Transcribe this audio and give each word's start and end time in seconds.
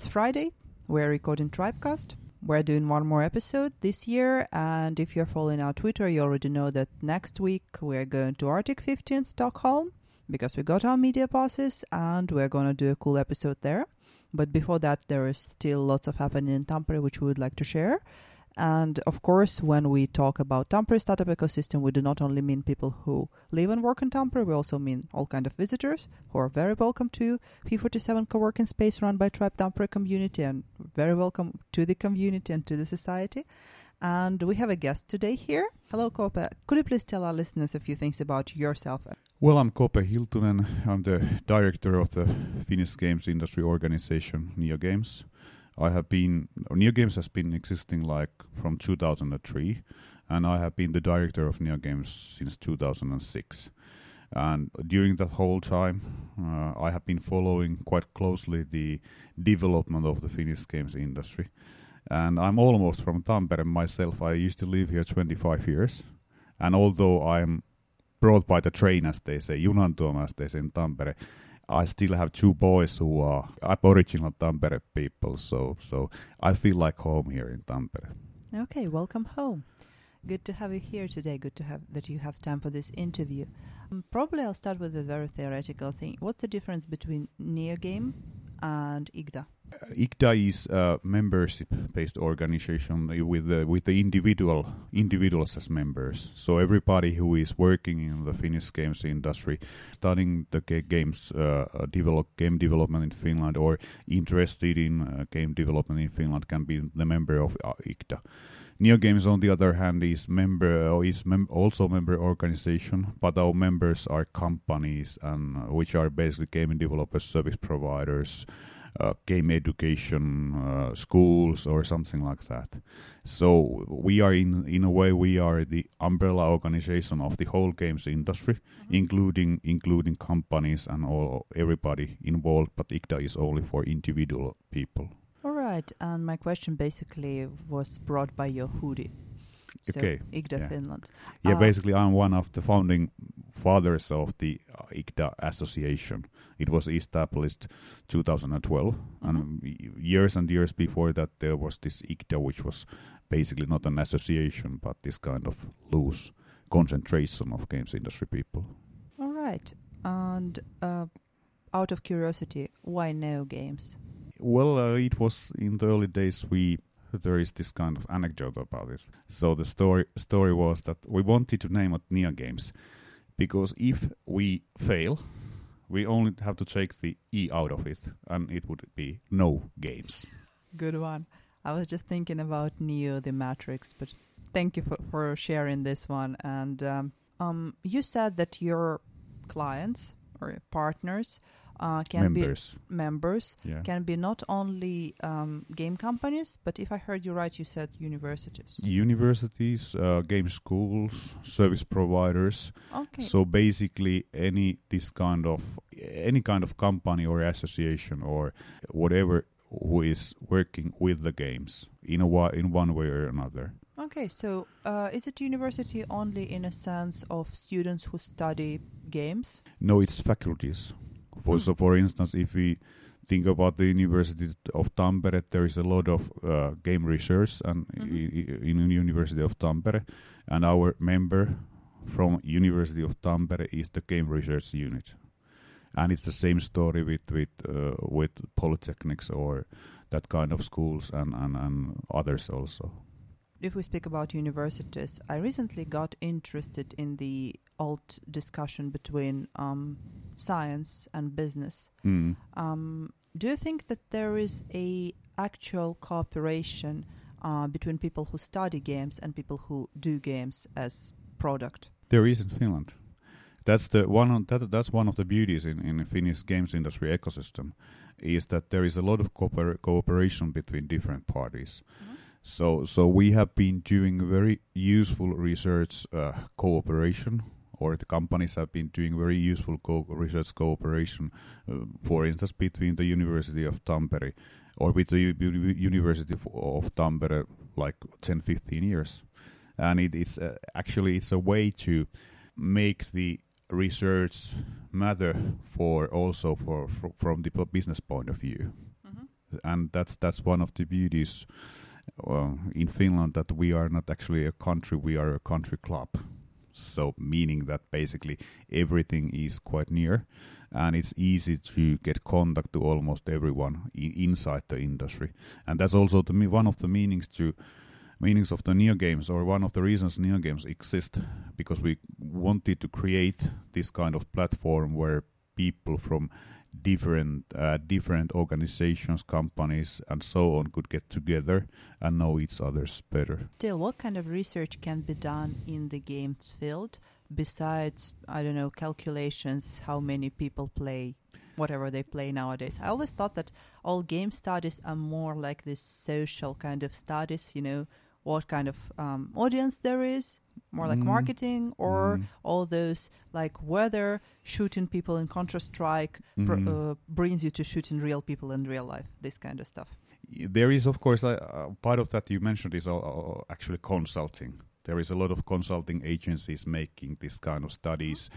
it's 0.00 0.08
Friday. 0.08 0.50
We're 0.88 1.10
recording 1.10 1.50
Tribecast. 1.50 2.14
We're 2.42 2.62
doing 2.62 2.88
one 2.88 3.06
more 3.06 3.22
episode 3.22 3.74
this 3.82 4.08
year, 4.08 4.48
and 4.50 4.98
if 4.98 5.14
you're 5.14 5.26
following 5.26 5.60
our 5.60 5.74
Twitter, 5.74 6.08
you 6.08 6.22
already 6.22 6.48
know 6.48 6.70
that 6.70 6.88
next 7.02 7.38
week 7.38 7.64
we're 7.82 8.06
going 8.06 8.36
to 8.36 8.48
Arctic 8.48 8.80
15 8.80 9.26
Stockholm 9.26 9.92
because 10.30 10.56
we 10.56 10.62
got 10.62 10.86
our 10.86 10.96
media 10.96 11.28
passes 11.28 11.84
and 11.92 12.30
we're 12.30 12.48
going 12.48 12.66
to 12.66 12.72
do 12.72 12.90
a 12.90 12.96
cool 12.96 13.18
episode 13.18 13.58
there. 13.60 13.84
But 14.32 14.52
before 14.52 14.78
that, 14.78 15.00
there 15.08 15.28
is 15.28 15.36
still 15.36 15.80
lots 15.80 16.08
of 16.08 16.16
happening 16.16 16.54
in 16.54 16.64
Tampere 16.64 17.02
which 17.02 17.20
we 17.20 17.26
would 17.26 17.38
like 17.38 17.56
to 17.56 17.64
share. 17.64 18.00
And 18.60 19.00
of 19.06 19.22
course, 19.22 19.62
when 19.62 19.88
we 19.88 20.06
talk 20.06 20.38
about 20.38 20.68
Tampere 20.68 21.00
startup 21.00 21.28
ecosystem, 21.28 21.80
we 21.80 21.92
do 21.92 22.02
not 22.02 22.20
only 22.20 22.42
mean 22.42 22.62
people 22.62 22.90
who 23.04 23.30
live 23.50 23.70
and 23.70 23.82
work 23.82 24.02
in 24.02 24.10
Tampere, 24.10 24.44
we 24.44 24.52
also 24.52 24.78
mean 24.78 25.08
all 25.14 25.24
kind 25.24 25.46
of 25.46 25.54
visitors 25.54 26.08
who 26.28 26.40
are 26.40 26.50
very 26.50 26.74
welcome 26.74 27.08
to 27.08 27.40
P47 27.66 28.28
co-working 28.28 28.66
space 28.66 29.00
run 29.00 29.16
by 29.16 29.30
Tribe 29.30 29.56
Tampere 29.56 29.90
community 29.90 30.42
and 30.42 30.64
very 30.94 31.14
welcome 31.14 31.58
to 31.72 31.86
the 31.86 31.94
community 31.94 32.52
and 32.52 32.66
to 32.66 32.76
the 32.76 32.84
society. 32.84 33.46
And 34.02 34.42
we 34.42 34.56
have 34.56 34.68
a 34.68 34.76
guest 34.76 35.08
today 35.08 35.36
here. 35.36 35.66
Hello, 35.90 36.10
KooPee. 36.10 36.50
Could 36.66 36.76
you 36.76 36.84
please 36.84 37.04
tell 37.04 37.24
our 37.24 37.32
listeners 37.32 37.74
a 37.74 37.80
few 37.80 37.96
things 37.96 38.20
about 38.20 38.54
yourself? 38.54 39.06
Well, 39.40 39.56
I'm 39.56 39.70
KooPee 39.70 40.12
Hiltunen. 40.12 40.86
I'm 40.86 41.02
the 41.04 41.40
director 41.46 41.98
of 41.98 42.10
the 42.10 42.26
Finnish 42.68 42.94
games 42.98 43.26
industry 43.26 43.62
organization, 43.62 44.52
Neo 44.54 44.76
Games. 44.76 45.24
I 45.80 45.90
have 45.90 46.08
been 46.08 46.48
Neo 46.70 46.92
Games 46.92 47.16
has 47.16 47.28
been 47.28 47.54
existing 47.54 48.02
like 48.02 48.30
from 48.60 48.76
2003, 48.76 49.82
and 50.28 50.46
I 50.46 50.58
have 50.58 50.76
been 50.76 50.92
the 50.92 51.00
director 51.00 51.46
of 51.46 51.60
Neo 51.60 51.76
Games 51.76 52.36
since 52.38 52.56
2006. 52.58 53.70
And 54.32 54.70
during 54.86 55.16
that 55.16 55.30
whole 55.30 55.60
time, 55.60 56.02
uh, 56.38 56.80
I 56.80 56.90
have 56.90 57.04
been 57.04 57.18
following 57.18 57.78
quite 57.84 58.12
closely 58.14 58.62
the 58.62 59.00
development 59.42 60.06
of 60.06 60.20
the 60.20 60.28
Finnish 60.28 60.68
games 60.68 60.94
industry. 60.94 61.48
And 62.10 62.38
I'm 62.38 62.58
almost 62.58 63.02
from 63.02 63.22
Tampere 63.22 63.64
myself. 63.64 64.22
I 64.22 64.34
used 64.34 64.58
to 64.60 64.66
live 64.66 64.90
here 64.90 65.02
25 65.02 65.66
years. 65.66 66.02
And 66.60 66.74
although 66.74 67.26
I'm 67.26 67.62
brought 68.20 68.46
by 68.46 68.60
the 68.60 68.70
train, 68.70 69.06
as 69.06 69.20
they 69.20 69.40
say, 69.40 69.58
junantuoma, 69.58 70.24
as 70.24 70.32
they 70.36 70.46
say 70.46 70.58
in 70.60 70.70
Tampere, 70.70 71.14
I 71.70 71.84
still 71.84 72.14
have 72.14 72.32
two 72.32 72.52
boys 72.52 72.98
who 72.98 73.20
are 73.20 73.48
Aboriginal 73.62 74.32
Tampere 74.32 74.80
people, 74.94 75.36
so 75.36 75.76
so 75.80 76.10
I 76.40 76.54
feel 76.54 76.76
like 76.76 76.98
home 76.98 77.30
here 77.30 77.48
in 77.48 77.62
Tampere. 77.62 78.14
Okay, 78.52 78.88
welcome 78.88 79.24
home. 79.24 79.62
Good 80.26 80.44
to 80.46 80.52
have 80.52 80.72
you 80.72 80.80
here 80.80 81.06
today. 81.06 81.38
Good 81.38 81.54
to 81.56 81.62
have 81.62 81.82
that 81.92 82.08
you 82.08 82.18
have 82.18 82.40
time 82.40 82.60
for 82.60 82.70
this 82.70 82.90
interview. 82.96 83.46
Um, 83.90 84.04
probably 84.10 84.42
I'll 84.42 84.54
start 84.54 84.80
with 84.80 84.96
a 84.96 85.02
very 85.02 85.28
theoretical 85.28 85.92
thing. 85.92 86.16
What's 86.18 86.40
the 86.40 86.48
difference 86.48 86.84
between 86.84 87.28
NeoGame 87.40 88.14
and 88.62 89.10
IGDA? 89.14 89.46
IGDA 89.92 90.48
is 90.48 90.66
a 90.66 91.00
membership-based 91.02 92.18
organization 92.18 93.26
with 93.26 93.48
the, 93.48 93.66
with 93.66 93.84
the 93.84 94.00
individual 94.00 94.66
individuals 94.92 95.56
as 95.56 95.70
members. 95.70 96.30
So 96.34 96.58
everybody 96.58 97.14
who 97.14 97.34
is 97.34 97.58
working 97.58 98.00
in 98.00 98.24
the 98.24 98.32
Finnish 98.32 98.72
games 98.72 99.04
industry, 99.04 99.58
studying 99.90 100.46
the 100.50 100.60
games 100.60 101.32
uh, 101.32 101.66
develop 101.90 102.36
game 102.36 102.58
development 102.58 103.04
in 103.04 103.10
Finland, 103.10 103.56
or 103.56 103.78
interested 104.08 104.78
in 104.78 105.02
uh, 105.02 105.24
game 105.30 105.54
development 105.54 106.00
in 106.00 106.08
Finland, 106.08 106.48
can 106.48 106.64
be 106.64 106.80
the 106.94 107.04
member 107.04 107.38
of 107.38 107.56
uh, 107.64 107.72
IGDA. 107.86 108.20
Neo 108.82 108.96
Games, 108.96 109.26
on 109.26 109.40
the 109.40 109.50
other 109.50 109.74
hand, 109.74 110.02
is 110.02 110.26
member 110.26 111.04
is 111.04 111.26
mem- 111.26 111.48
also 111.50 111.86
member 111.86 112.18
organization, 112.18 113.08
but 113.20 113.36
our 113.36 113.52
members 113.52 114.06
are 114.06 114.24
companies 114.24 115.18
and 115.20 115.56
uh, 115.56 115.60
which 115.74 115.94
are 115.94 116.08
basically 116.08 116.46
game 116.50 116.78
developers, 116.78 117.22
service 117.22 117.56
providers, 117.56 118.46
uh, 118.98 119.14
game 119.26 119.50
education 119.50 120.54
uh, 120.54 120.94
schools 120.94 121.66
or 121.66 121.84
something 121.84 122.24
like 122.24 122.44
that. 122.48 122.68
So 123.24 123.84
we 123.88 124.20
are 124.20 124.32
in 124.34 124.66
in 124.66 124.84
a 124.84 124.90
way 124.90 125.12
we 125.12 125.38
are 125.38 125.64
the 125.64 125.86
umbrella 126.00 126.50
organization 126.50 127.20
of 127.20 127.36
the 127.36 127.44
whole 127.44 127.72
games 127.72 128.06
industry, 128.06 128.54
mm-hmm. 128.54 128.94
including 128.94 129.60
including 129.62 130.16
companies 130.16 130.86
and 130.86 131.04
all 131.04 131.46
everybody 131.54 132.16
involved. 132.24 132.70
But 132.76 132.88
IGDA 132.88 133.24
is 133.24 133.36
only 133.36 133.62
for 133.62 133.84
individual 133.84 134.56
people. 134.70 135.08
All 135.44 135.52
right, 135.52 135.92
and 136.00 136.26
my 136.26 136.36
question 136.36 136.74
basically 136.74 137.48
was 137.68 137.98
brought 137.98 138.36
by 138.36 138.46
your 138.46 138.68
hoodie. 138.68 139.10
So 139.82 139.98
okay. 139.98 140.20
IGDA 140.32 140.58
yeah. 140.58 140.68
Finland. 140.68 141.10
Yeah, 141.42 141.54
uh, 141.54 141.58
basically, 141.58 141.94
I'm 141.94 142.12
one 142.12 142.34
of 142.34 142.52
the 142.52 142.62
founding 142.62 143.10
fathers 143.52 144.10
of 144.10 144.36
the 144.38 144.60
uh, 144.74 144.84
IGDA 144.94 145.34
association. 145.38 146.26
It 146.58 146.68
was 146.68 146.88
established 146.88 147.66
2012, 148.08 148.94
mm-hmm. 148.94 149.28
and 149.28 149.62
years 149.96 150.36
and 150.36 150.50
years 150.50 150.72
before 150.72 151.12
that, 151.14 151.30
there 151.38 151.56
was 151.56 151.78
this 151.78 152.02
IGDA, 152.02 152.38
which 152.38 152.64
was 152.64 152.86
basically 153.30 153.66
not 153.66 153.86
an 153.86 153.98
association, 153.98 154.78
but 154.82 154.96
this 155.02 155.18
kind 155.18 155.46
of 155.46 155.56
loose 155.90 156.30
concentration 156.70 157.52
of 157.52 157.68
games 157.68 157.94
industry 157.94 158.26
people. 158.26 158.64
All 159.18 159.32
right, 159.32 159.72
and 160.04 160.58
uh, 160.82 161.06
out 161.72 161.92
of 161.92 162.02
curiosity, 162.02 162.70
why 162.82 163.12
Neo 163.12 163.44
Games? 163.44 163.96
Well, 164.38 164.78
uh, 164.78 164.94
it 164.94 165.18
was 165.18 165.52
in 165.58 165.78
the 165.78 165.86
early 165.86 166.06
days 166.06 166.44
we 166.48 166.78
there 167.12 167.38
is 167.38 167.52
this 167.52 167.72
kind 167.72 167.96
of 167.96 168.06
anecdote 168.08 168.56
about 168.56 168.90
it. 168.90 169.02
So 169.28 169.54
the 169.54 169.64
story 169.64 170.06
story 170.16 170.54
was 170.54 170.82
that 170.82 170.98
we 171.06 171.22
wanted 171.22 171.60
to 171.60 171.68
name 171.68 171.94
it 171.94 172.02
Neo 172.10 172.30
Games 172.30 172.72
because 173.36 173.74
if 173.76 174.10
we 174.26 174.62
fail, 174.78 175.18
we 175.88 176.06
only 176.06 176.32
have 176.42 176.56
to 176.56 176.64
take 176.64 177.00
the 177.00 177.16
e 177.32 177.50
out 177.52 177.72
of 177.72 177.86
it, 177.86 177.98
and 178.28 178.50
it 178.50 178.68
would 178.68 178.82
be 178.94 179.20
no 179.30 179.70
games. 179.80 180.26
Good 180.76 180.98
one. 180.98 181.26
I 181.64 181.72
was 181.72 181.86
just 181.86 182.06
thinking 182.06 182.40
about 182.40 182.72
Neo, 182.78 183.20
the 183.20 183.32
Matrix, 183.32 183.92
but 183.92 184.14
thank 184.52 184.76
you 184.76 184.82
for, 184.82 184.96
for 185.10 185.36
sharing 185.36 185.82
this 185.82 186.08
one. 186.08 186.36
And 186.40 186.82
um, 186.82 187.12
um, 187.38 187.74
you 187.82 188.02
said 188.02 188.36
that 188.36 188.62
your 188.62 189.00
clients 189.48 190.14
or 190.40 190.58
partners 190.70 191.40
uh, 191.80 192.02
can 192.08 192.22
members. 192.22 192.74
be 192.88 192.94
members 192.94 193.56
yeah. 193.64 193.80
can 193.82 194.02
be 194.02 194.16
not 194.16 194.42
only 194.48 195.14
um, 195.22 195.64
game 195.74 195.96
companies, 195.96 196.58
but 196.64 196.78
if 196.78 196.92
I 196.92 196.98
heard 196.98 197.24
you 197.24 197.32
right, 197.32 197.58
you 197.58 197.64
said 197.64 197.88
universities. 197.98 198.78
Universities, 198.84 199.94
uh, 199.94 200.22
game 200.26 200.48
schools, 200.48 201.34
service 201.42 201.82
providers. 201.82 202.72
Okay. 202.94 203.22
So 203.22 203.44
basically, 203.44 204.26
any 204.34 204.78
this 204.90 205.10
kind 205.10 205.46
of 205.46 205.62
any 206.00 206.42
kind 206.42 206.62
of 206.62 206.76
company 206.76 207.26
or 207.26 207.42
association 207.42 208.22
or 208.22 208.52
whatever 208.90 209.46
who 209.70 210.02
is 210.02 210.34
working 210.48 210.92
with 210.98 211.22
the 211.22 211.32
games 211.32 211.88
in 212.02 212.20
a 212.20 212.48
in 212.50 212.72
one 212.72 212.94
way 212.94 213.06
or 213.06 213.26
another. 213.26 213.72
Okay, 213.98 214.28
so 214.28 214.66
uh, 214.84 215.10
is 215.12 215.26
it 215.26 215.40
university 215.42 216.04
only 216.08 216.50
in 216.50 216.64
a 216.64 216.72
sense 216.72 217.22
of 217.30 217.54
students 217.54 218.04
who 218.04 218.18
study 218.18 218.80
games? 219.10 219.62
No, 219.78 220.00
it's 220.00 220.20
faculties. 220.20 220.94
For, 221.44 221.58
so, 221.58 221.74
for 221.74 221.96
instance, 221.96 222.34
if 222.34 222.54
we 222.54 222.78
think 223.26 223.46
about 223.46 223.76
the 223.76 223.86
University 223.86 224.54
of 224.74 224.94
Tampere, 224.94 225.42
there 225.50 225.64
is 225.64 225.76
a 225.76 225.82
lot 225.82 226.08
of 226.08 226.30
uh, 226.42 226.70
game 226.82 227.04
research 227.04 227.62
and 227.64 227.86
mm-hmm. 227.88 228.64
in 228.64 228.88
the 228.88 228.94
University 228.94 229.42
of 229.42 229.58
Tampere, 229.58 230.04
and 230.48 230.64
our 230.64 230.96
member 230.98 231.56
from 232.06 232.40
University 232.42 233.02
of 233.02 233.20
Tampere 233.20 233.68
is 233.72 233.90
the 233.90 234.00
game 234.00 234.28
research 234.28 234.74
unit, 234.74 235.14
and 235.96 236.12
it's 236.12 236.24
the 236.24 236.32
same 236.32 236.60
story 236.60 237.02
with 237.02 237.30
with 237.30 237.48
uh, 237.68 237.94
with 238.00 238.32
polytechnics 238.56 239.30
or 239.30 239.66
that 240.10 240.28
kind 240.28 240.52
of 240.52 240.64
schools 240.64 241.10
and, 241.14 241.34
and, 241.34 241.56
and 241.56 241.94
others 242.12 242.50
also 242.50 242.90
if 243.60 243.74
we 243.74 243.82
speak 243.82 244.06
about 244.06 244.34
universities, 244.34 245.20
I 245.28 245.36
recently 245.36 245.84
got 245.84 246.14
interested 246.20 246.94
in 246.96 247.16
the 247.16 247.54
old 247.78 248.00
discussion 248.30 248.90
between 248.90 249.48
um, 249.56 249.98
science 250.36 251.08
and 251.12 251.36
business. 251.36 251.90
Mm. 252.04 252.36
Um, 252.54 253.12
do 253.36 253.48
you 253.48 253.56
think 253.56 253.86
that 253.88 254.10
there 254.10 254.36
is 254.38 254.62
a 254.74 255.14
actual 255.38 255.96
cooperation 256.00 257.06
uh, 257.42 257.66
between 257.66 257.98
people 257.98 258.28
who 258.30 258.38
study 258.38 258.80
games 258.80 259.18
and 259.18 259.34
people 259.34 259.58
who 259.68 259.88
do 259.98 260.18
games 260.18 260.66
as 260.76 261.14
product? 261.38 261.90
There 262.08 262.26
is 262.26 262.40
in 262.40 262.48
Finland. 262.48 262.94
That's 263.64 263.88
the 263.88 264.08
one. 264.08 264.46
That, 264.46 264.70
that's 264.70 264.90
one 264.90 265.06
of 265.06 265.16
the 265.16 265.24
beauties 265.24 265.66
in 265.66 265.80
in 265.80 266.04
Finnish 266.06 266.44
games 266.46 266.74
industry 266.74 267.16
ecosystem, 267.16 267.72
is 268.18 268.46
that 268.46 268.70
there 268.70 268.84
is 268.84 268.96
a 268.96 269.02
lot 269.02 269.20
of 269.20 269.32
cooper- 269.34 269.78
cooperation 269.80 270.50
between 270.50 270.86
different 270.86 271.26
parties. 271.26 271.82
Mm-hmm 272.02 272.19
so, 272.42 272.84
so 272.84 273.06
we 273.06 273.32
have 273.32 273.54
been 273.54 273.80
doing 273.80 274.28
very 274.28 274.60
useful 274.74 275.28
research 275.34 276.06
uh, 276.12 276.32
cooperation, 276.56 277.42
or 277.78 277.96
the 277.96 278.06
companies 278.06 278.54
have 278.54 278.72
been 278.72 278.88
doing 278.88 279.18
very 279.18 279.36
useful 279.36 279.78
co- 279.78 280.06
research 280.08 280.54
cooperation, 280.54 281.32
uh, 281.70 281.84
for 282.02 282.26
instance, 282.26 282.52
between 282.52 282.96
the 282.96 283.04
University 283.04 283.64
of 283.64 283.84
Tampere 283.84 284.32
or 284.76 284.92
with 284.92 285.08
the 285.08 285.18
U- 285.18 285.34
University 285.76 286.34
of, 286.34 286.46
of, 286.54 286.94
Tampere, 286.94 287.44
like 287.76 287.96
10, 288.22 288.40
15 288.40 288.82
years. 288.82 289.22
And 289.76 290.00
it, 290.00 290.14
it's 290.14 290.38
uh, 290.38 290.56
actually 290.74 291.16
it's 291.16 291.32
a 291.32 291.38
way 291.38 291.70
to 291.70 292.06
make 292.56 293.10
the 293.12 293.40
research 293.70 294.52
matter 294.92 295.34
for 295.64 296.08
also 296.08 296.54
for, 296.54 296.88
for 296.88 297.12
from 297.18 297.42
the 297.42 297.50
business 297.66 298.00
point 298.00 298.28
of 298.28 298.36
view. 298.36 298.72
and 299.64 299.90
that's 299.92 300.16
that's 300.16 300.44
one 300.44 300.62
of 300.62 300.72
the 300.74 300.84
beauties 300.84 301.46
in 302.74 302.88
Finland 302.88 303.34
that 303.34 303.52
we 303.52 303.72
are 303.72 303.88
not 303.88 304.10
actually 304.10 304.46
a 304.46 304.52
country; 304.52 304.98
we 304.98 305.16
are 305.16 305.34
a 305.34 305.38
country 305.40 305.78
club. 305.78 306.08
So, 306.72 307.14
meaning 307.18 307.66
that 307.66 307.90
basically 307.90 308.38
everything 308.72 309.30
is 309.34 309.58
quite 309.58 309.90
near, 309.90 310.24
and 310.72 310.94
it's 310.96 311.12
easy 311.16 311.56
to 311.56 311.98
get 312.02 312.22
contact 312.24 312.72
to 312.72 312.82
almost 312.82 313.28
everyone 313.28 313.90
I- 313.96 314.14
inside 314.16 314.62
the 314.68 314.78
industry, 314.78 315.32
and 315.66 315.80
that's 315.80 315.94
also 315.94 316.22
the 316.22 316.32
one 316.48 316.68
of 316.68 316.76
the 316.76 316.88
meanings 316.88 317.28
to 317.28 317.52
meanings 318.20 318.52
of 318.52 318.62
the 318.62 318.74
Neo 318.74 318.94
games, 318.94 319.30
or 319.30 319.44
one 319.44 319.64
of 319.64 319.72
the 319.72 319.82
reasons 319.82 320.18
Neo 320.18 320.38
games 320.38 320.64
exist, 320.64 321.20
because 321.56 321.82
we 321.82 321.96
wanted 322.18 322.78
to 322.80 322.88
create 322.88 323.50
this 323.72 323.90
kind 323.90 324.14
of 324.14 324.30
platform 324.32 324.94
where 324.94 325.22
people 325.60 325.98
from 325.98 326.30
different 326.82 327.44
uh, 327.54 327.78
different 327.94 328.32
organizations, 328.32 329.22
companies, 329.22 330.00
and 330.10 330.22
so 330.22 330.42
on 330.58 330.64
could 330.74 330.88
get 330.88 331.04
together 331.10 331.58
and 332.00 332.18
know 332.18 332.38
each 332.44 332.60
other's 332.60 333.02
better. 333.10 333.38
Still, 333.58 333.78
what 333.78 333.98
kind 334.04 334.16
of 334.16 334.26
research 334.26 334.80
can 334.80 335.00
be 335.00 335.14
done 335.14 335.50
in 335.66 335.88
the 335.88 336.00
games 336.14 336.54
field 336.60 336.98
besides, 337.42 338.14
I 338.36 338.42
don't 338.42 338.58
know, 338.60 338.70
calculations, 338.70 339.82
how 339.86 340.00
many 340.00 340.30
people 340.30 340.66
play 340.82 341.14
whatever 341.56 341.90
they 341.90 342.02
play 342.02 342.32
nowadays? 342.32 342.80
I 342.82 342.88
always 342.88 343.10
thought 343.10 343.34
that 343.34 343.52
all 343.84 344.02
game 344.02 344.30
studies 344.30 344.80
are 344.84 344.96
more 344.96 345.34
like 345.34 345.62
this 345.62 345.80
social 345.80 346.54
kind 346.54 346.82
of 346.82 346.94
studies, 346.94 347.52
you 347.54 347.62
know, 347.62 347.86
what 348.22 348.46
kind 348.48 348.68
of 348.68 348.76
um, 348.98 349.30
audience 349.34 349.78
there 349.78 350.02
is, 350.18 350.40
more 350.72 350.86
like 350.88 350.98
Mm. 351.00 351.06
marketing, 351.06 351.72
or 351.78 352.18
Mm. 352.18 352.24
all 352.42 352.66
those 352.66 353.10
like 353.32 353.54
whether 353.62 354.20
shooting 354.42 354.86
people 354.86 355.16
in 355.16 355.26
Counter 355.28 355.58
Strike 355.60 356.20
pr- 356.46 356.54
Mhm. 356.56 356.68
uh, 356.68 356.94
brings 357.08 357.42
you 357.44 357.50
to 357.50 357.64
shooting 357.64 358.00
real 358.00 358.22
people 358.22 358.52
in 358.54 358.64
real 358.64 358.84
life, 358.84 359.06
this 359.20 359.38
kind 359.38 359.60
of 359.60 359.66
stuff. 359.66 359.88
there 360.52 360.70
is, 360.70 360.86
of 360.86 361.00
course, 361.00 361.24
uh, 361.24 361.30
uh, 361.30 361.74
part 361.82 361.98
of 361.98 362.08
that 362.10 362.30
you 362.30 362.38
mentioned 362.40 362.72
is 362.74 362.86
uh, 362.86 362.96
uh, 362.96 363.40
actually 363.50 363.78
consulting. 363.82 364.60
There 364.84 364.98
is 364.98 365.10
a 365.10 365.14
lot 365.14 365.30
of 365.30 365.44
consulting 365.44 366.02
agencies 366.04 366.66
making 366.66 367.18
this 367.20 367.38
kind 367.38 367.64
of 367.64 367.72
studies, 367.72 368.30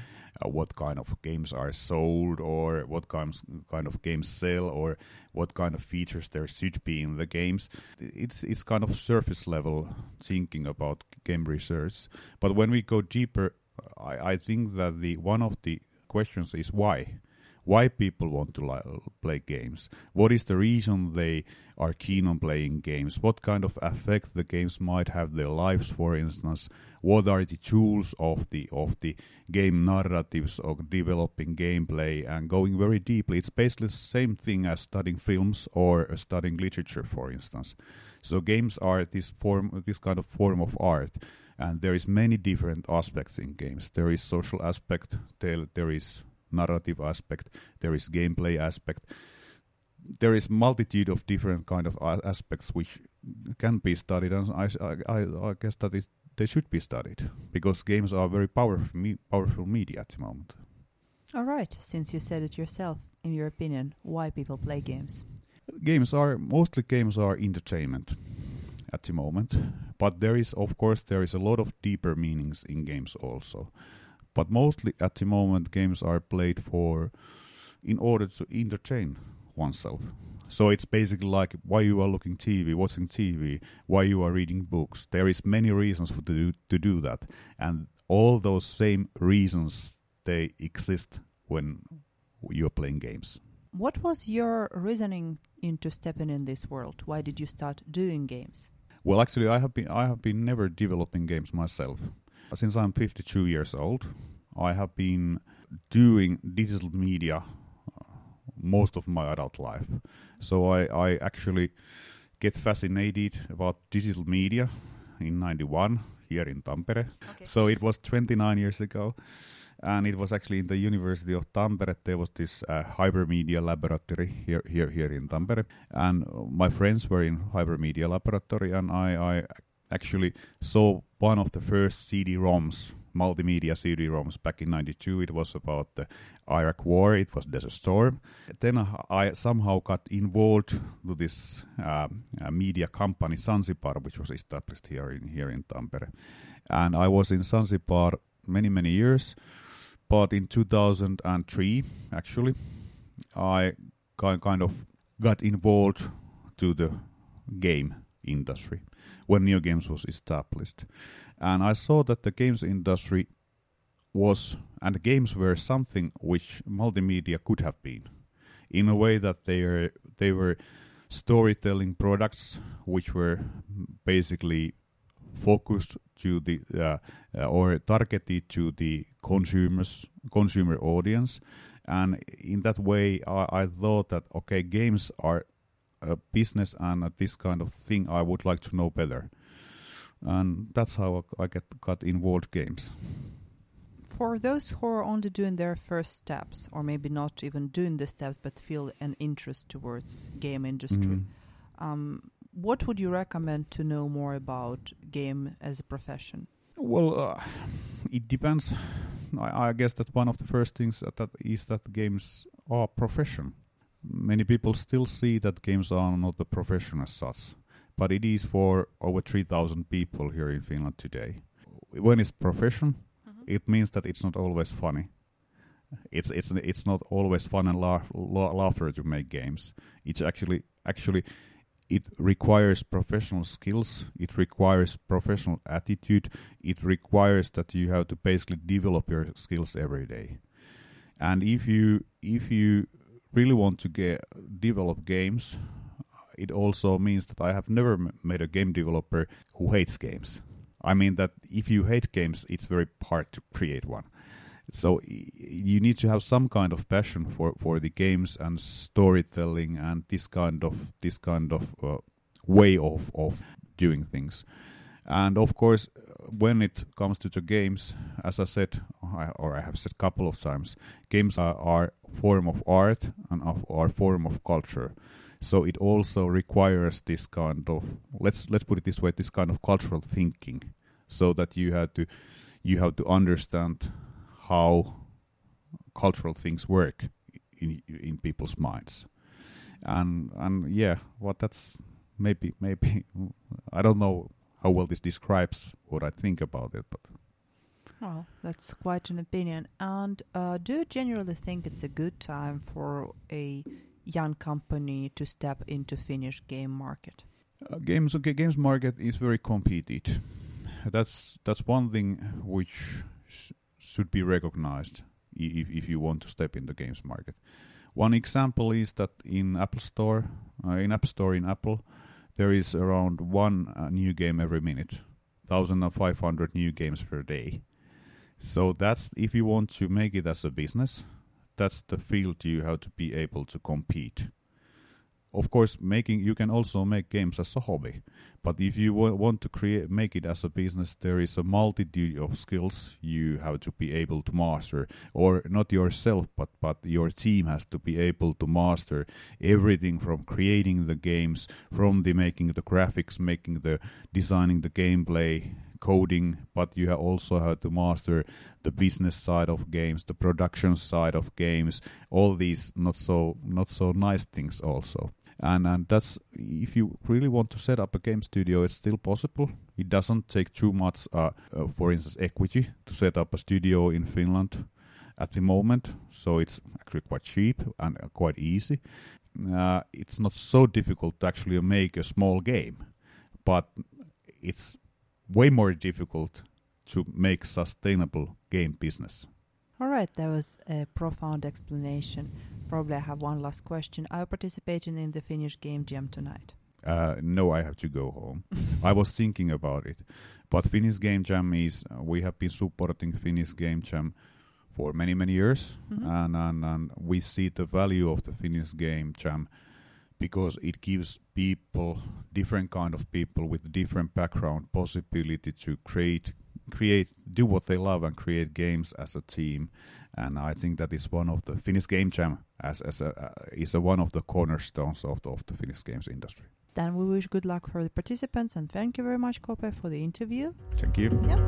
uh, 0.43 0.49
what 0.49 0.75
kind 0.75 0.99
of 0.99 1.21
games 1.21 1.53
are 1.53 1.71
sold, 1.71 2.39
or 2.39 2.81
what 2.81 3.07
kinds 3.07 3.43
kind 3.71 3.87
of 3.87 4.01
games 4.01 4.27
sell, 4.27 4.67
or 4.67 4.97
what 5.31 5.53
kind 5.53 5.73
of 5.73 5.83
features 5.83 6.27
there 6.27 6.47
should 6.47 6.83
be 6.83 7.01
in 7.01 7.17
the 7.17 7.25
games. 7.25 7.69
It's 7.99 8.43
it's 8.43 8.63
kind 8.63 8.83
of 8.83 8.97
surface 8.97 9.47
level 9.47 9.87
thinking 10.21 10.67
about 10.67 11.03
game 11.23 11.45
research. 11.45 12.07
But 12.39 12.55
when 12.55 12.71
we 12.71 12.81
go 12.81 13.01
deeper, 13.01 13.55
I, 13.97 14.33
I 14.33 14.37
think 14.37 14.75
that 14.75 14.99
the 15.01 15.17
one 15.17 15.41
of 15.41 15.55
the 15.61 15.81
questions 16.07 16.53
is 16.53 16.71
why 16.71 17.19
why 17.65 17.87
people 17.87 18.27
want 18.29 18.53
to 18.55 18.65
li- 18.65 18.99
play 19.21 19.39
games. 19.39 19.89
What 20.13 20.31
is 20.31 20.43
the 20.43 20.57
reason 20.57 21.13
they 21.13 21.45
are 21.77 21.93
keen 21.93 22.27
on 22.27 22.39
playing 22.39 22.81
games? 22.81 23.21
What 23.21 23.41
kind 23.41 23.63
of 23.63 23.77
effect 23.81 24.33
the 24.33 24.43
games 24.43 24.81
might 24.81 25.09
have 25.09 25.33
their 25.33 25.49
lives, 25.49 25.91
for 25.91 26.15
instance? 26.15 26.69
What 27.01 27.27
are 27.27 27.45
the 27.45 27.57
tools 27.57 28.13
of 28.19 28.49
the 28.49 28.69
of 28.71 28.99
the 28.99 29.15
game 29.51 29.85
narratives 29.85 30.59
of 30.59 30.89
developing 30.89 31.55
gameplay 31.55 32.29
and 32.29 32.49
going 32.49 32.77
very 32.77 32.99
deeply? 32.99 33.37
It's 33.37 33.49
basically 33.49 33.87
the 33.87 33.93
same 33.93 34.35
thing 34.35 34.65
as 34.65 34.81
studying 34.81 35.17
films 35.17 35.67
or 35.71 36.15
studying 36.15 36.57
literature, 36.57 37.03
for 37.03 37.31
instance. 37.31 37.75
So 38.21 38.39
games 38.39 38.77
are 38.77 39.03
this 39.03 39.31
form, 39.31 39.83
this 39.85 39.99
kind 39.99 40.17
of 40.17 40.25
form 40.25 40.61
of 40.61 40.77
art, 40.79 41.11
and 41.57 41.81
there 41.81 41.93
is 41.93 42.07
many 42.07 42.37
different 42.37 42.85
aspects 42.87 43.37
in 43.37 43.53
games. 43.53 43.89
There 43.89 44.09
is 44.09 44.21
social 44.21 44.61
aspect. 44.63 45.17
There, 45.39 45.67
there 45.73 45.91
is 45.91 46.23
narrative 46.53 46.99
aspect 46.99 47.49
there 47.79 47.93
is 47.93 48.09
gameplay 48.09 48.59
aspect. 48.59 49.05
There 50.19 50.35
is 50.35 50.49
multitude 50.49 51.09
of 51.09 51.25
different 51.25 51.65
kind 51.65 51.87
of 51.87 51.97
aspects 52.23 52.69
which 52.69 52.99
can 53.57 53.77
be 53.77 53.95
studied 53.95 54.33
and 54.33 54.49
I, 54.51 54.67
I, 55.07 55.19
I 55.49 55.53
guess 55.59 55.75
that 55.75 55.95
is, 55.95 56.07
they 56.35 56.45
should 56.45 56.69
be 56.69 56.79
studied 56.79 57.29
because 57.51 57.83
games 57.83 58.11
are 58.11 58.27
very 58.27 58.47
powerful 58.47 58.99
me, 58.99 59.17
powerful 59.31 59.65
media 59.65 60.01
at 60.01 60.09
the 60.09 60.19
moment. 60.19 60.53
All 61.33 61.45
right, 61.45 61.75
since 61.79 62.13
you 62.13 62.19
said 62.19 62.43
it 62.43 62.57
yourself, 62.57 62.97
in 63.23 63.33
your 63.33 63.47
opinion, 63.47 63.95
why 64.01 64.29
people 64.29 64.57
play 64.57 64.81
games? 64.81 65.23
games 65.83 66.13
are 66.13 66.37
mostly 66.37 66.83
games 66.83 67.17
are 67.17 67.37
entertainment 67.37 68.13
at 68.91 69.03
the 69.03 69.13
moment 69.13 69.55
but 69.97 70.19
there 70.19 70.35
is 70.35 70.53
of 70.53 70.77
course 70.77 71.01
there 71.01 71.23
is 71.23 71.33
a 71.33 71.39
lot 71.39 71.59
of 71.59 71.73
deeper 71.81 72.15
meanings 72.15 72.63
in 72.69 72.85
games 72.85 73.15
also 73.15 73.71
but 74.33 74.49
mostly 74.49 74.93
at 74.99 75.15
the 75.15 75.25
moment 75.25 75.71
games 75.71 76.01
are 76.01 76.19
played 76.19 76.63
for 76.63 77.11
in 77.83 77.97
order 77.97 78.27
to 78.27 78.45
entertain 78.51 79.17
oneself 79.55 80.01
so 80.47 80.69
it's 80.69 80.85
basically 80.85 81.27
like 81.27 81.55
why 81.65 81.81
you 81.81 82.01
are 82.01 82.07
looking 82.07 82.35
tv 82.35 82.73
watching 82.73 83.07
tv 83.07 83.61
why 83.85 84.03
you 84.03 84.23
are 84.23 84.31
reading 84.31 84.61
books 84.63 85.07
there 85.11 85.27
is 85.27 85.45
many 85.45 85.71
reasons 85.71 86.09
for 86.11 86.21
to 86.21 86.33
do, 86.33 86.53
to 86.69 86.79
do 86.79 87.01
that 87.01 87.21
and 87.59 87.87
all 88.07 88.39
those 88.39 88.65
same 88.65 89.09
reasons 89.19 89.99
they 90.25 90.49
exist 90.59 91.19
when 91.47 91.79
you 92.49 92.65
are 92.65 92.69
playing 92.69 92.99
games 92.99 93.39
What 93.75 94.03
was 94.03 94.27
your 94.27 94.69
reasoning 94.71 95.39
into 95.59 95.89
stepping 95.89 96.29
in 96.29 96.45
this 96.45 96.69
world? 96.69 97.01
Why 97.05 97.23
did 97.23 97.39
you 97.39 97.47
start 97.47 97.81
doing 97.89 98.27
games? 98.27 98.69
Well, 99.03 99.19
actually, 99.19 99.47
I 99.47 99.57
have 99.57 99.73
been 99.73 99.87
I 99.87 100.05
have 100.05 100.21
been 100.21 100.45
never 100.45 100.69
developing 100.69 101.25
games 101.25 101.51
myself. 101.53 101.99
Since 102.55 102.75
I'm 102.75 102.93
52 102.93 103.47
years 103.47 103.73
old, 103.73 104.05
I 104.55 104.73
have 104.73 104.95
been 104.95 105.39
doing 105.89 106.39
digital 106.53 106.89
media 106.93 107.37
uh, 107.37 108.03
most 108.61 108.95
of 108.95 109.07
my 109.07 109.31
adult 109.31 109.57
life. 109.59 109.87
So 110.39 110.71
I, 110.71 110.85
I 110.85 111.17
actually 111.17 111.71
get 112.39 112.55
fascinated 112.55 113.39
about 113.49 113.77
digital 113.89 114.23
media 114.27 114.69
in 115.19 115.39
91 115.39 115.99
here 116.29 116.43
in 116.43 116.61
Tampere. 116.61 117.07
Okay. 117.31 117.45
So 117.45 117.67
it 117.67 117.81
was 117.81 117.97
29 117.97 118.57
years 118.57 118.81
ago. 118.81 119.15
And 119.81 120.07
it 120.07 120.15
was 120.15 120.31
actually 120.31 120.59
in 120.59 120.67
the 120.67 120.77
University 120.77 121.33
of 121.33 121.51
Tampere. 121.51 121.95
There 122.03 122.17
was 122.17 122.29
this 122.29 122.63
uh, 122.69 122.83
hypermedia 122.83 123.61
laboratory 123.61 124.43
here, 124.45 124.63
here, 124.69 124.89
here 124.89 125.11
in 125.11 125.27
Tampere, 125.27 125.65
and 125.91 126.25
my 126.49 126.69
friends 126.69 127.09
were 127.09 127.23
in 127.23 127.37
hypermedia 127.53 128.07
laboratory, 128.07 128.71
and 128.71 128.89
I, 128.89 129.17
I 129.17 129.43
actually 129.93 130.33
saw 130.61 131.01
one 131.19 131.39
of 131.39 131.51
the 131.51 131.61
first 131.61 132.07
CD-ROMs, 132.07 132.91
multimedia 133.15 133.77
CD-ROMs, 133.77 134.41
back 134.41 134.61
in 134.61 134.69
'92. 134.69 135.21
It 135.21 135.31
was 135.31 135.55
about 135.55 135.95
the 135.95 136.07
Iraq 136.49 136.85
War. 136.85 137.15
It 137.15 137.33
was 137.35 137.45
Desert 137.45 137.71
Storm. 137.71 138.19
Then 138.59 138.77
I, 138.77 138.87
I 139.09 139.31
somehow 139.33 139.79
got 139.79 140.01
involved 140.11 140.69
to 140.69 141.15
this 141.15 141.63
uh, 141.81 142.07
uh, 142.41 142.51
media 142.51 142.87
company 142.87 143.37
Zanzibar, 143.37 143.95
which 144.01 144.19
was 144.19 144.31
established 144.31 144.87
here 144.87 145.11
in 145.11 145.27
here 145.27 145.49
in 145.49 145.63
Tampere, 145.63 146.09
and 146.69 146.95
I 146.95 147.07
was 147.07 147.31
in 147.31 147.43
Zanzibar 147.43 148.19
many 148.47 148.69
many 148.69 148.89
years. 148.89 149.35
But 150.09 150.33
in 150.33 150.47
2003, 150.47 151.83
actually, 152.11 152.55
I 153.35 153.73
ki- 154.19 154.37
kind 154.41 154.61
of 154.61 154.73
got 155.19 155.41
involved 155.41 156.09
to 156.57 156.73
the 156.73 156.91
game 157.59 157.95
industry 158.23 158.81
when 159.27 159.45
Neo 159.45 159.59
Games 159.59 159.89
was 159.89 160.05
established, 160.05 160.85
and 161.39 161.63
I 161.63 161.73
saw 161.73 162.03
that 162.03 162.23
the 162.23 162.31
games 162.31 162.63
industry 162.63 163.27
was 164.13 164.57
and 164.81 165.01
games 165.01 165.35
were 165.35 165.55
something 165.55 166.11
which 166.21 166.61
multimedia 166.67 167.37
could 167.43 167.61
have 167.61 167.81
been, 167.81 168.03
in 168.69 168.89
a 168.89 168.95
way 168.95 169.17
that 169.17 169.45
they 169.45 169.61
are 169.61 169.91
they 170.17 170.31
were 170.31 170.57
storytelling 171.09 171.95
products 171.95 172.59
which 172.85 173.13
were 173.13 173.39
basically 174.05 174.73
focused 175.33 175.97
to 176.19 176.39
the 176.39 176.61
uh, 176.77 176.97
uh, 177.37 177.45
or 177.45 177.79
targeted 177.79 178.49
to 178.49 178.71
the 178.71 179.05
consumers 179.21 180.05
consumer 180.31 180.77
audience. 180.77 181.39
And 181.85 182.23
in 182.39 182.61
that 182.61 182.79
way 182.79 183.21
I, 183.27 183.45
I 183.51 183.65
thought 183.67 184.09
that 184.09 184.23
okay 184.35 184.63
games 184.63 185.11
are 185.19 185.45
a 186.03 186.15
business 186.33 186.75
and 186.79 187.11
this 187.17 187.35
kind 187.35 187.61
of 187.61 187.73
thing 187.73 188.07
I 188.09 188.21
would 188.21 188.45
like 188.45 188.59
to 188.61 188.75
know 188.75 188.89
better 188.89 189.29
and 190.25 190.67
that's 190.73 190.95
how 190.95 191.25
I 191.39 191.47
get 191.47 191.63
got 191.81 192.03
involved 192.03 192.51
games 192.51 192.91
For 194.17 194.37
those 194.39 194.69
who 194.69 194.87
are 194.87 195.03
only 195.03 195.29
doing 195.29 195.55
their 195.57 195.75
first 195.75 196.15
steps, 196.17 196.69
or 196.71 196.83
maybe 196.83 197.09
not 197.09 197.43
even 197.43 197.67
doing 197.71 197.97
the 197.97 198.05
steps, 198.07 198.37
but 198.37 198.59
feel 198.59 198.91
an 199.01 199.15
interest 199.19 199.69
towards 199.69 200.29
game 200.39 200.65
industry, 200.69 201.17
Mm. 201.17 201.25
um, 201.79 202.21
what 202.51 202.85
would 202.85 202.99
you 202.99 203.09
recommend 203.09 203.71
to 203.71 203.83
know 203.83 204.07
more 204.07 204.35
about 204.35 204.93
game 205.11 205.55
as 205.59 205.79
a 205.79 205.83
profession? 205.83 206.45
Well, 206.77 207.19
uh, 207.19 207.41
it 208.11 208.27
depends. 208.27 208.73
I, 209.39 209.69
I 209.69 209.73
guess 209.73 209.93
that 209.93 210.13
one 210.15 210.29
of 210.29 210.37
the 210.37 210.43
first 210.47 210.75
things 210.75 210.99
that, 210.99 211.15
that 211.15 211.29
is 211.41 211.65
that 211.65 211.91
games 211.91 212.45
are 212.69 212.87
profession. 212.87 213.53
Many 214.03 214.43
people 214.43 214.73
still 214.73 215.05
see 215.05 215.39
that 215.39 215.61
games 215.61 215.91
are 215.91 216.17
not 216.17 216.35
a 216.39 216.45
profession 216.45 217.01
as 217.01 217.11
such, 217.11 217.55
but 217.97 218.11
it 218.11 218.25
is 218.25 218.45
for 218.45 218.87
over 218.99 219.21
3,000 219.21 219.89
people 219.89 220.29
here 220.29 220.49
in 220.49 220.61
Finland 220.61 220.97
today. 220.97 221.41
When 221.91 222.19
it's 222.19 222.31
profession, 222.31 222.95
mm-hmm. 223.27 223.43
it 223.47 223.67
means 223.67 223.91
that 223.91 224.05
it's 224.05 224.23
not 224.23 224.35
always 224.35 224.71
funny. 224.71 225.09
it's 226.11 226.31
it's 226.31 226.51
it's 226.51 226.85
not 226.85 227.01
always 227.09 227.47
fun 227.47 227.67
and 227.67 227.79
laugh, 227.79 228.09
laughter 228.13 228.91
to 228.91 229.03
make 229.03 229.29
games. 229.29 229.73
It's 230.05 230.21
actually 230.21 230.63
actually 230.85 231.23
it 231.89 232.07
requires 232.17 232.83
professional 232.83 233.43
skills. 233.43 234.05
It 234.19 234.37
requires 234.37 234.97
professional 234.97 235.59
attitude. 235.65 236.29
It 236.61 236.83
requires 236.83 237.49
that 237.51 237.73
you 237.75 237.91
have 237.91 238.07
to 238.07 238.15
basically 238.15 238.59
develop 238.65 239.09
your 239.09 239.27
skills 239.35 239.75
every 239.75 240.05
day. 240.05 240.37
And 241.19 241.43
if 241.43 241.67
you 241.67 242.05
if 242.21 242.51
you 242.51 242.87
really 243.33 243.53
want 243.53 243.79
to 243.79 243.89
get 243.89 244.23
develop 244.59 245.05
games, 245.05 245.57
it 246.37 246.51
also 246.51 246.97
means 246.97 247.25
that 247.27 247.41
I 247.41 247.53
have 247.53 247.69
never 247.69 247.97
made 248.23 248.41
a 248.41 248.47
game 248.47 248.73
developer 248.73 249.27
who 249.57 249.71
hates 249.71 249.97
games. 249.97 250.41
I 250.83 250.93
mean 250.93 251.15
that 251.15 251.31
if 251.49 251.69
you 251.69 251.83
hate 251.85 252.11
games, 252.11 252.45
it's 252.49 252.65
very 252.65 252.87
hard 253.03 253.31
to 253.33 253.41
create 253.53 253.85
one. 253.85 254.03
So 254.71 254.99
you 255.05 255.79
need 255.79 255.97
to 255.99 256.09
have 256.09 256.23
some 256.23 256.49
kind 256.49 256.73
of 256.73 256.87
passion 256.89 257.25
for, 257.25 257.53
for 257.59 257.79
the 257.79 257.89
games 257.89 258.37
and 258.39 258.59
storytelling 258.59 259.77
and 259.77 260.03
this 260.09 260.27
kind 260.27 260.63
of 260.63 260.87
this 261.01 261.17
kind 261.17 261.53
of 261.53 261.67
uh, 261.83 261.97
way 262.47 262.77
of 262.77 263.11
of 263.13 263.37
doing 263.77 264.03
things. 264.03 264.43
And 265.05 265.37
of 265.37 265.55
course, 265.55 265.89
when 266.29 266.61
it 266.61 266.85
comes 266.95 267.17
to 267.19 267.29
the 267.29 267.41
games, 267.41 267.93
as 268.23 268.39
I 268.39 268.45
said, 268.45 268.81
or 269.35 269.55
I 269.55 269.61
have 269.61 269.77
said 269.77 269.91
a 269.91 269.95
couple 269.95 270.27
of 270.27 270.39
times, 270.39 270.75
games 271.09 271.37
are, 271.37 271.55
are 271.55 271.93
form 272.21 272.47
of 272.47 272.63
art 272.65 273.09
and 273.29 273.41
are 273.69 273.89
form 273.89 274.25
of 274.25 274.43
culture. 274.43 274.93
So 275.41 275.65
it 275.65 275.77
also 275.77 276.25
requires 276.27 277.01
this 277.01 277.27
kind 277.27 277.69
of 277.69 277.83
let's 278.17 278.49
let's 278.49 278.63
put 278.63 278.77
it 278.77 278.85
this 278.85 279.01
way, 279.01 279.11
this 279.11 279.29
kind 279.29 279.49
of 279.49 279.61
cultural 279.61 279.99
thinking, 279.99 280.63
so 281.07 281.33
that 281.33 281.57
you 281.57 281.73
have 281.73 281.93
to 281.95 282.05
you 282.63 282.79
have 282.79 282.95
to 282.95 283.05
understand 283.05 283.91
how 284.47 284.95
cultural 285.93 286.33
things 286.33 286.69
work 286.69 287.09
in 287.59 287.81
in 287.87 288.17
people's 288.19 288.57
minds, 288.57 289.05
and 289.81 290.31
and 290.37 290.73
yeah, 290.73 290.95
what 291.19 291.25
well, 291.25 291.35
that's 291.39 291.77
maybe 292.17 292.53
maybe 292.61 293.03
I 293.73 293.81
don't 293.81 293.99
know 293.99 294.29
how 294.63 294.71
well 294.71 294.87
this 294.87 295.01
describes 295.01 295.73
what 295.85 296.03
I 296.03 296.09
think 296.09 296.41
about 296.41 296.73
it, 296.73 296.85
but. 296.89 297.01
Well, 298.01 298.25
that's 298.43 298.73
quite 298.73 299.09
an 299.09 299.19
opinion. 299.19 299.67
And 299.79 300.21
uh, 300.33 300.57
do 300.57 300.73
you 300.73 300.85
generally 300.85 301.35
think 301.35 301.67
it's 301.67 301.83
a 301.83 301.87
good 301.87 302.19
time 302.19 302.61
for 302.73 303.13
a 303.31 303.63
young 304.03 304.35
company 304.35 305.11
to 305.15 305.25
step 305.25 305.63
into 305.67 305.95
Finnish 305.95 306.41
game 306.47 306.71
market? 306.71 307.23
Uh, 307.69 307.77
games 307.77 308.15
okay, 308.15 308.33
games 308.33 308.57
market 308.57 308.95
is 308.99 309.17
very 309.17 309.37
competed. 309.37 310.21
That's 310.85 311.39
that's 311.45 311.65
one 311.65 311.91
thing 311.91 312.17
which 312.43 313.03
sh 313.25 313.51
should 313.79 314.11
be 314.11 314.21
recognized 314.21 315.03
if 315.35 315.69
if 315.69 315.87
you 315.87 316.01
want 316.01 316.21
to 316.23 316.27
step 316.27 316.57
in 316.57 316.65
the 316.65 316.73
games 316.73 317.05
market. 317.05 317.35
One 317.93 318.13
example 318.13 318.71
is 318.71 318.93
that 318.93 319.11
in 319.23 319.55
Apple 319.55 319.79
Store, 319.79 320.25
uh, 320.67 320.77
in 320.77 320.91
App 320.91 321.05
Store 321.05 321.35
in 321.35 321.45
Apple, 321.45 321.85
there 322.35 322.51
is 322.51 322.73
around 322.75 323.21
one 323.21 323.73
uh, 323.75 323.89
new 323.89 324.13
game 324.13 324.39
every 324.39 324.61
minute, 324.61 325.01
1,500 325.47 326.55
new 326.55 326.71
games 326.71 327.03
per 327.03 327.21
day. 327.21 327.61
So 328.39 328.73
that's 328.73 329.11
if 329.15 329.33
you 329.33 329.45
want 329.45 329.69
to 329.75 329.87
make 329.87 330.15
it 330.15 330.27
as 330.27 330.43
a 330.43 330.51
business, 330.51 331.03
that's 331.55 331.81
the 331.81 331.97
field 331.97 332.43
you 332.43 332.63
have 332.63 332.81
to 332.81 332.89
be 332.89 333.13
able 333.13 333.45
to 333.45 333.59
compete 333.59 334.29
of 335.33 335.49
course 335.49 335.77
making 335.81 336.19
you 336.19 336.35
can 336.35 336.49
also 336.49 336.85
make 336.85 337.09
games 337.09 337.39
as 337.39 337.55
a 337.55 337.59
hobby. 337.61 338.01
But 338.43 338.59
if 338.59 338.75
you 338.75 338.93
want 338.93 339.41
to 339.41 339.49
create 339.49 339.89
make 339.89 340.15
it 340.15 340.25
as 340.25 340.43
a 340.43 340.49
business 340.49 340.95
there 340.99 341.19
is 341.19 341.37
a 341.37 341.43
multitude 341.43 342.17
of 342.17 342.37
skills 342.37 342.95
you 343.01 343.37
have 343.37 343.61
to 343.61 343.71
be 343.71 343.93
able 343.93 344.21
to 344.23 344.35
master. 344.35 344.87
Or 345.13 345.41
not 345.49 345.71
yourself 345.71 346.27
but 346.37 346.49
but 346.61 346.77
your 346.83 347.09
team 347.09 347.47
has 347.47 347.65
to 347.65 347.79
be 347.79 347.99
able 347.99 348.33
to 348.35 348.47
master 348.47 349.05
everything 349.41 349.99
from 349.99 350.23
creating 350.23 350.87
the 350.87 350.95
games 350.95 351.47
from 351.73 352.03
the 352.03 352.13
making 352.13 352.47
the 352.53 352.61
graphics 352.61 353.19
making 353.19 353.61
the 353.61 353.79
designing 354.13 354.61
the 354.61 354.69
gameplay 354.69 355.55
coding, 355.79 356.37
but 356.55 356.69
you 356.75 356.87
have 356.87 356.99
also 356.99 357.39
have 357.39 357.59
to 357.59 357.69
master 357.69 358.23
the 358.63 358.71
business 358.71 359.15
side 359.15 359.49
of 359.49 359.69
games, 359.69 360.05
the 360.05 360.13
production 360.13 360.77
side 360.77 361.13
of 361.13 361.35
games, 361.35 361.81
all 362.09 362.35
these 362.35 362.71
not 362.75 362.95
so 362.95 363.35
not 363.43 363.69
so 363.69 363.91
nice 363.91 364.23
things 364.25 364.61
also 364.61 365.11
and 365.43 365.67
and 365.67 365.87
that's 365.87 366.17
if 366.31 366.75
you 366.75 366.97
really 367.07 367.27
want 367.27 367.49
to 367.49 367.59
set 367.59 367.79
up 367.79 367.95
a 367.95 367.99
game 367.99 368.21
studio 368.21 368.63
it's 368.63 368.75
still 368.75 368.97
possible. 368.97 369.51
It 369.77 369.89
doesn't 369.89 370.27
take 370.29 370.53
too 370.53 370.71
much 370.71 371.07
uh, 371.13 371.31
uh, 371.55 371.67
for 371.77 371.91
instance 371.91 372.17
equity 372.19 372.69
to 372.85 372.93
set 372.93 373.17
up 373.17 373.33
a 373.33 373.37
studio 373.37 373.89
in 373.89 374.05
finland 374.05 374.65
at 375.17 375.33
the 375.33 375.41
moment. 375.41 375.95
So 376.09 376.39
it's 376.39 376.61
actually 376.79 377.01
quite 377.01 377.23
cheap 377.23 377.61
and 377.79 377.97
uh, 378.01 378.07
quite 378.13 378.39
easy. 378.39 378.79
Uh, 379.53 379.81
it's 379.91 380.19
not 380.19 380.33
so 380.33 380.67
difficult 380.67 381.19
to 381.19 381.27
actually 381.27 381.59
make 381.61 381.97
a 381.97 382.03
small 382.03 382.39
game 382.39 382.85
but 383.45 383.69
it's 384.41 384.77
way 385.33 385.49
more 385.49 385.73
difficult 385.73 386.43
to 386.85 387.05
make 387.13 387.45
sustainable 387.45 388.35
game 388.49 388.77
business. 388.79 389.25
All 389.81 389.87
right, 389.87 390.09
that 390.15 390.27
was 390.27 390.57
a 390.69 390.85
profound 390.93 391.45
explanation. 391.45 392.31
Probably 392.73 392.95
I 392.95 393.01
have 393.01 393.21
one 393.21 393.39
last 393.39 393.63
question. 393.63 394.07
Are 394.09 394.21
you 394.21 394.25
participating 394.25 394.97
in 394.97 395.11
the 395.11 395.21
Finnish 395.21 395.59
Game 395.59 395.85
Jam 395.85 396.09
tonight? 396.11 396.53
Uh, 396.83 397.17
no, 397.21 397.51
I 397.51 397.61
have 397.61 397.75
to 397.75 397.87
go 397.87 398.09
home. 398.09 398.45
I 398.83 398.93
was 398.93 399.11
thinking 399.11 399.51
about 399.51 399.85
it. 399.85 399.97
But 400.49 400.65
Finnish 400.65 400.99
Game 400.99 401.23
Jam 401.23 401.53
is, 401.53 401.83
uh, 401.91 402.01
we 402.01 402.21
have 402.21 402.39
been 402.39 402.49
supporting 402.49 403.13
Finnish 403.13 403.55
Game 403.55 403.83
Jam 403.83 404.15
for 404.75 404.91
many, 404.91 405.13
many 405.13 405.33
years. 405.33 405.73
Mm-hmm. 405.91 406.09
And, 406.09 406.35
and, 406.35 406.65
and 406.65 406.91
we 406.97 407.19
see 407.19 407.49
the 407.49 407.65
value 407.65 408.09
of 408.09 408.23
the 408.23 408.31
Finnish 408.31 408.75
Game 408.75 409.13
Jam 409.15 409.47
because 410.17 410.57
it 410.63 410.81
gives 410.81 411.19
people, 411.35 411.99
different 412.33 412.71
kind 412.71 412.95
of 412.95 413.11
people 413.11 413.47
with 413.47 413.71
different 413.71 414.15
background, 414.15 414.71
possibility 414.71 415.51
to 415.51 415.77
create 415.83 416.33
create 416.71 417.09
do 417.31 417.45
what 417.45 417.65
they 417.65 417.77
love 417.77 418.03
and 418.03 418.15
create 418.15 418.53
games 418.53 418.93
as 418.93 419.15
a 419.15 419.21
team. 419.21 419.69
And 420.15 420.37
i 420.37 420.53
think 420.53 420.77
that 420.77 420.93
is 420.93 421.11
one 421.11 421.27
of 421.27 421.43
the 421.45 421.55
finnish 421.55 421.87
game 421.87 422.11
jam 422.11 422.37
as, 422.61 422.81
as 422.81 423.01
a, 423.01 423.07
uh, 423.19 423.29
is 423.51 423.73
a 423.73 423.81
one 423.81 423.99
of 423.99 424.11
the 424.11 424.21
cornerstones 424.21 425.03
of 425.03 425.21
the, 425.23 425.29
of 425.29 425.43
the 425.47 425.55
finnish 425.55 425.83
games 425.83 426.07
industry. 426.07 426.45
Then 426.75 426.95
we 426.95 427.05
wish 427.05 427.27
good 427.27 427.45
luck 427.45 427.69
for 427.71 427.83
the 427.83 427.89
participants 427.89 428.55
and 428.55 428.71
thank 428.71 428.97
you 428.97 429.03
very 429.03 429.17
much 429.17 429.41
KooPee 429.41 429.73
for 429.73 429.89
the 429.89 430.03
interview. 430.03 430.53
Thank 430.77 430.97
you. 430.97 431.09
Yep. 431.27 431.39